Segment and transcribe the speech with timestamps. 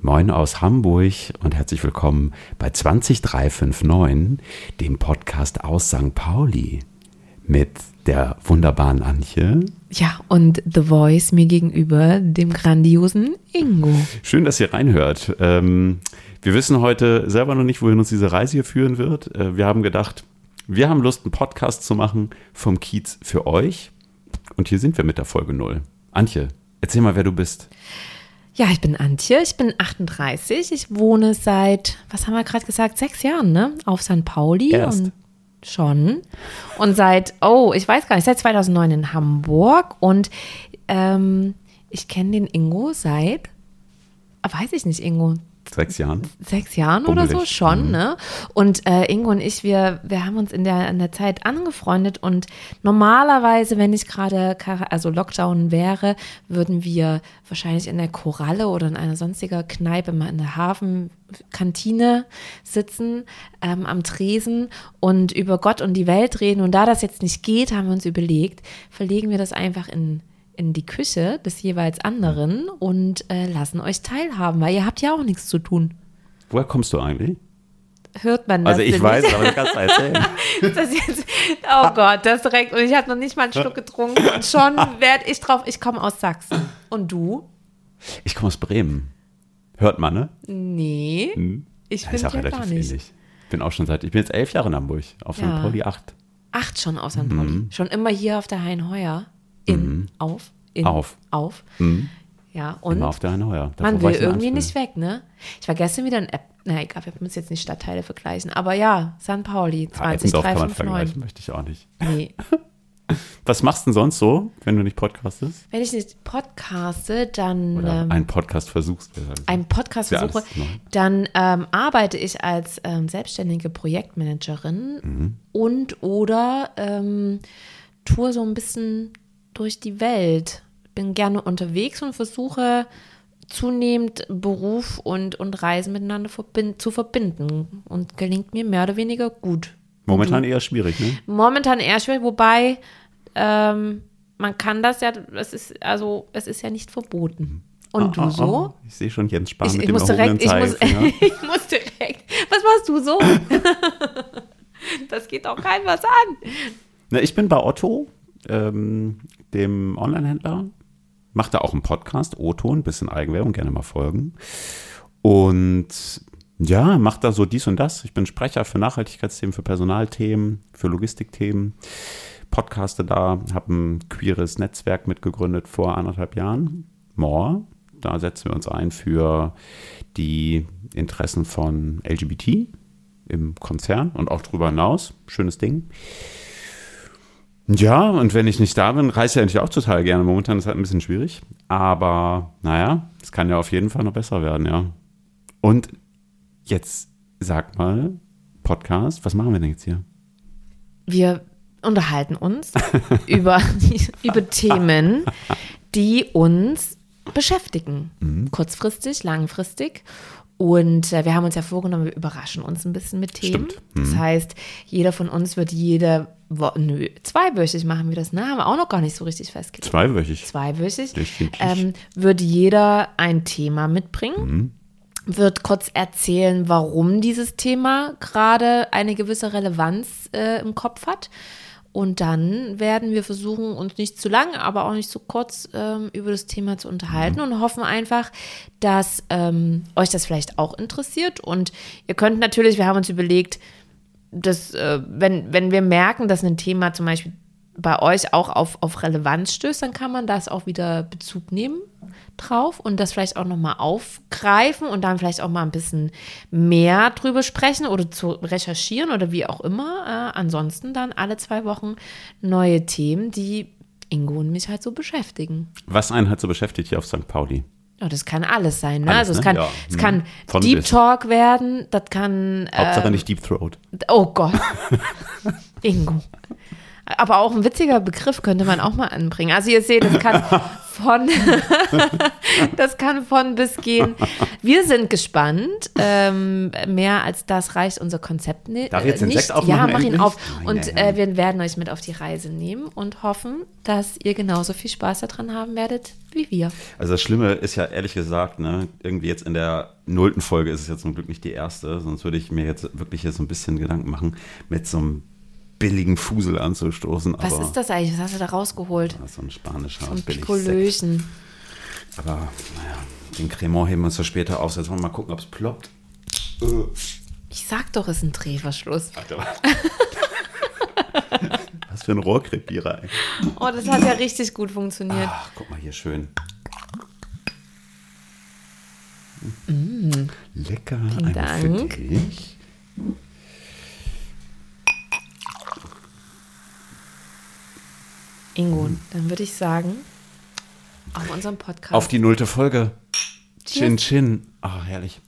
[0.00, 1.12] Moin aus Hamburg
[1.42, 4.38] und herzlich willkommen bei 20359,
[4.78, 6.14] dem Podcast aus St.
[6.14, 6.78] Pauli
[7.44, 7.70] mit
[8.06, 9.58] der wunderbaren Antje.
[9.90, 13.92] Ja, und The Voice mir gegenüber, dem grandiosen Ingo.
[14.22, 15.34] Schön, dass ihr reinhört.
[15.40, 15.98] Ähm,
[16.42, 19.34] wir wissen heute selber noch nicht, wohin uns diese Reise hier führen wird.
[19.34, 20.22] Äh, wir haben gedacht,
[20.68, 23.90] wir haben Lust, einen Podcast zu machen vom Kiez für euch.
[24.54, 25.80] Und hier sind wir mit der Folge 0.
[26.12, 26.46] Antje,
[26.80, 27.68] erzähl mal, wer du bist.
[28.58, 30.72] Ja, ich bin Antje, ich bin 38.
[30.72, 33.74] Ich wohne seit, was haben wir gerade gesagt, sechs Jahren, ne?
[33.84, 34.24] Auf St.
[34.24, 34.72] Pauli.
[34.72, 34.98] Erst.
[34.98, 35.12] Und
[35.62, 36.22] schon.
[36.76, 39.94] Und seit, oh, ich weiß gar nicht, seit 2009 in Hamburg.
[40.00, 40.28] Und
[40.88, 41.54] ähm,
[41.88, 43.48] ich kenne den Ingo seit,
[44.42, 45.34] ah, weiß ich nicht, Ingo,
[45.74, 46.22] Sechs Jahren.
[46.40, 47.50] sechs Jahren oder so Bummelig.
[47.50, 47.90] schon, Mhm.
[47.90, 48.16] ne?
[48.54, 52.18] Und äh, Ingo und ich, wir, wir haben uns in der, in der Zeit angefreundet
[52.18, 52.46] und
[52.82, 54.56] normalerweise, wenn nicht gerade
[54.90, 56.16] also Lockdown wäre,
[56.48, 62.24] würden wir wahrscheinlich in der Koralle oder in einer sonstiger Kneipe mal in der Hafenkantine
[62.64, 63.24] sitzen,
[63.62, 64.68] ähm, am Tresen
[65.00, 66.60] und über Gott und die Welt reden.
[66.62, 70.20] Und da das jetzt nicht geht, haben wir uns überlegt, verlegen wir das einfach in
[70.58, 75.14] in die Küche des jeweils anderen und äh, lassen euch teilhaben, weil ihr habt ja
[75.14, 75.94] auch nichts zu tun.
[76.50, 77.36] Woher kommst du eigentlich?
[78.20, 79.34] Hört man das Also ich weiß, nicht?
[79.34, 80.18] aber du kannst erzählen.
[80.74, 81.24] Das jetzt,
[81.72, 82.72] oh Gott, das direkt.
[82.72, 84.20] Und ich habe noch nicht mal einen Schluck getrunken.
[84.34, 86.58] Und schon werde ich drauf, ich komme aus Sachsen.
[86.88, 87.48] Und du?
[88.24, 89.08] Ich komme aus Bremen.
[89.76, 90.28] Hört man, ne?
[90.48, 91.32] Nee,
[91.88, 92.86] ich Ja, bin ist auch ja gar relativ nicht.
[92.90, 93.12] ähnlich.
[93.44, 95.56] Ich bin auch schon seit, ich bin jetzt elf Jahre in Hamburg, auf Ja.
[95.58, 95.62] St.
[95.62, 96.14] Pauli 8.
[96.50, 97.28] Acht schon aus St.
[97.28, 97.66] Pauli.
[97.70, 99.26] Schon immer hier auf der Heinheuer.
[99.68, 101.16] In, auf, in, Auf.
[101.30, 101.64] auf.
[101.78, 102.08] Mhm.
[102.52, 103.72] Ja, und Immer auf der Heinheuer.
[103.76, 105.22] Davor man will irgendwie nicht weg, ne?
[105.60, 106.42] Ich war gestern wieder in App.
[106.64, 108.52] Na egal, wir müssen jetzt nicht Stadtteile vergleichen.
[108.52, 109.42] Aber ja, St.
[109.44, 111.16] Pauli, Ja, Eppendorf kann man vergleichen, 20359.
[111.16, 111.86] möchte ich auch nicht.
[112.00, 112.34] Nee,
[113.46, 115.66] Was machst du denn sonst so, wenn du nicht podcastest?
[115.70, 119.12] Wenn ich nicht podcaste, dann Oder ähm, einen Podcast versuchst?
[119.46, 120.44] einen Podcast Ja, versuche,
[120.90, 125.36] dann ähm, arbeite ich als ähm, selbstständige Projektmanagerin Mhm.
[125.52, 127.38] und oder ähm,
[128.04, 129.12] tour so ein bisschen
[129.58, 130.62] durch die Welt.
[130.94, 132.86] Bin gerne unterwegs und versuche
[133.48, 137.82] zunehmend Beruf und, und Reisen miteinander verbind zu verbinden.
[137.88, 139.74] Und gelingt mir mehr oder weniger gut.
[140.06, 141.18] Momentan eher schwierig, ne?
[141.26, 142.78] Momentan eher schwierig, wobei
[143.34, 144.02] ähm,
[144.38, 147.62] man kann das ja, es ist, also es ist ja nicht verboten.
[147.92, 148.56] Und du Ah, ah, so?
[148.56, 148.74] ah.
[148.86, 151.66] Ich sehe schon Jens Spahn Ich, mit ich dem muss direkt, ich muss, ich muss
[151.68, 152.24] direkt.
[152.50, 153.18] Was machst du so?
[155.08, 156.36] das geht auch keinem was an.
[157.10, 158.08] Na, ich bin bei Otto,
[158.48, 159.20] ähm,
[159.54, 160.66] dem Online-Händler.
[161.32, 164.34] Macht da auch einen Podcast, Otto, ein bisschen Eigenwerbung, gerne mal folgen.
[165.22, 165.88] Und
[166.58, 168.04] ja, macht da so dies und das.
[168.04, 171.74] Ich bin Sprecher für Nachhaltigkeitsthemen, für Personalthemen, für Logistikthemen.
[172.50, 176.88] Podcaste da, habe ein queeres Netzwerk mitgegründet vor anderthalb Jahren.
[177.14, 177.64] More.
[178.00, 179.54] Da setzen wir uns ein für
[180.16, 182.68] die Interessen von LGBT
[183.28, 185.14] im Konzern und auch darüber hinaus.
[185.26, 185.90] Schönes Ding.
[187.68, 190.24] Ja, und wenn ich nicht da bin, reise ich eigentlich auch total gerne.
[190.24, 191.42] Momentan ist es halt ein bisschen schwierig.
[191.68, 194.86] Aber naja, es kann ja auf jeden Fall noch besser werden, ja.
[195.60, 195.88] Und
[196.64, 198.12] jetzt sag mal,
[198.62, 200.02] Podcast, was machen wir denn jetzt hier?
[201.06, 201.42] Wir
[201.82, 202.72] unterhalten uns
[203.26, 203.60] über,
[204.22, 205.24] über Themen,
[205.94, 206.96] die uns
[207.34, 208.10] beschäftigen.
[208.20, 208.50] Mhm.
[208.50, 210.04] Kurzfristig, langfristig.
[210.56, 213.70] Und äh, wir haben uns ja vorgenommen, wir überraschen uns ein bisschen mit Themen.
[213.70, 213.82] Stimmt.
[213.94, 214.00] Mhm.
[214.00, 214.54] Das heißt,
[214.86, 218.46] jeder von uns wird jede Woche, nö, zweiwöchig machen wir das, ne?
[218.46, 219.90] Haben wir auch noch gar nicht so richtig festgelegt.
[219.90, 220.46] Zweiwöchig.
[220.46, 221.12] zweiwöchig,
[221.60, 224.72] ähm, wird jeder ein Thema mitbringen,
[225.26, 231.28] wird kurz erzählen, warum dieses Thema gerade eine gewisse Relevanz äh, im Kopf hat.
[231.92, 236.10] Und dann werden wir versuchen, uns nicht zu lang, aber auch nicht zu kurz ähm,
[236.12, 238.30] über das Thema zu unterhalten und hoffen einfach,
[238.78, 241.40] dass ähm, euch das vielleicht auch interessiert.
[241.40, 241.72] Und
[242.06, 243.58] ihr könnt natürlich, wir haben uns überlegt,
[244.30, 247.32] dass, äh, wenn, wenn wir merken, dass ein Thema zum Beispiel
[247.78, 251.78] bei euch auch auf, auf Relevanz stößt, dann kann man das auch wieder Bezug nehmen
[252.36, 256.10] drauf und das vielleicht auch nochmal aufgreifen und dann vielleicht auch mal ein bisschen
[256.50, 260.04] mehr drüber sprechen oder zu recherchieren oder wie auch immer.
[260.06, 261.94] Äh, ansonsten dann alle zwei Wochen
[262.40, 263.74] neue Themen, die
[264.08, 265.68] Ingo und mich halt so beschäftigen.
[265.86, 267.28] Was einen halt so beschäftigt hier auf St.
[267.28, 267.64] Pauli?
[268.00, 269.02] Ja, das kann alles sein.
[269.02, 269.10] Ne?
[269.10, 269.44] Alles, also es ne?
[269.44, 269.68] kann, Ja.
[269.88, 270.00] es Hm.
[270.00, 270.88] kann Von Deep bis.
[270.90, 273.78] Talk werden, das kann Hauptsache ähm, nicht Deep Throat.
[274.08, 274.52] Oh Gott.
[275.82, 276.22] Ingo.
[277.16, 279.52] Aber auch ein witziger Begriff könnte man auch mal anbringen.
[279.52, 280.42] Also ihr seht, es kann
[280.98, 281.28] von,
[282.76, 284.14] das kann von bis gehen.
[284.62, 285.90] Wir sind gespannt.
[285.98, 289.40] Ähm, mehr als das reicht unser Konzept ne Darf ich jetzt den nicht.
[289.40, 290.36] Sekt aufmachen, ja, mach ihn auf.
[290.64, 294.72] Und äh, wir werden euch mit auf die Reise nehmen und hoffen, dass ihr genauso
[294.72, 296.70] viel Spaß daran haben werdet wie wir.
[296.98, 300.82] Also das Schlimme ist ja ehrlich gesagt, ne, irgendwie jetzt in der nullten Folge ist
[300.82, 303.42] es jetzt zum Glück nicht die erste, sonst würde ich mir jetzt wirklich jetzt so
[303.42, 304.36] ein bisschen Gedanken machen,
[304.68, 305.22] mit so einem
[305.78, 307.36] billigen Fusel anzustoßen.
[307.38, 308.12] Was ist das eigentlich?
[308.14, 309.16] Was hast du da rausgeholt?
[309.24, 310.22] Ist so ein spanischer So ein.
[310.22, 311.24] Pikolöchen.
[312.16, 312.34] Aber
[312.76, 312.96] naja,
[313.38, 314.74] den Cremant heben wir uns für später auf.
[314.76, 315.88] Jetzt wollen wir mal gucken, ob es ploppt.
[316.62, 316.66] Äh,
[317.50, 319.12] Ich sag doch, es ist ein Drehverschluss.
[319.14, 319.38] Alter.
[321.90, 323.02] Was für ein Rohrkrepierer.
[323.04, 323.08] Ey.
[323.60, 325.28] Oh, das hat ja richtig gut funktioniert.
[325.30, 326.28] Ach, guck mal hier schön.
[330.54, 330.98] Lecker.
[331.16, 331.96] Vielen einmal für Dank.
[331.96, 332.56] dich.
[338.58, 339.98] Ingo, dann würde ich sagen,
[341.14, 341.94] auf unserem Podcast.
[341.94, 342.90] Auf die nullte Folge.
[343.64, 344.46] Chin Chin.
[344.60, 345.20] Ah, herrlich.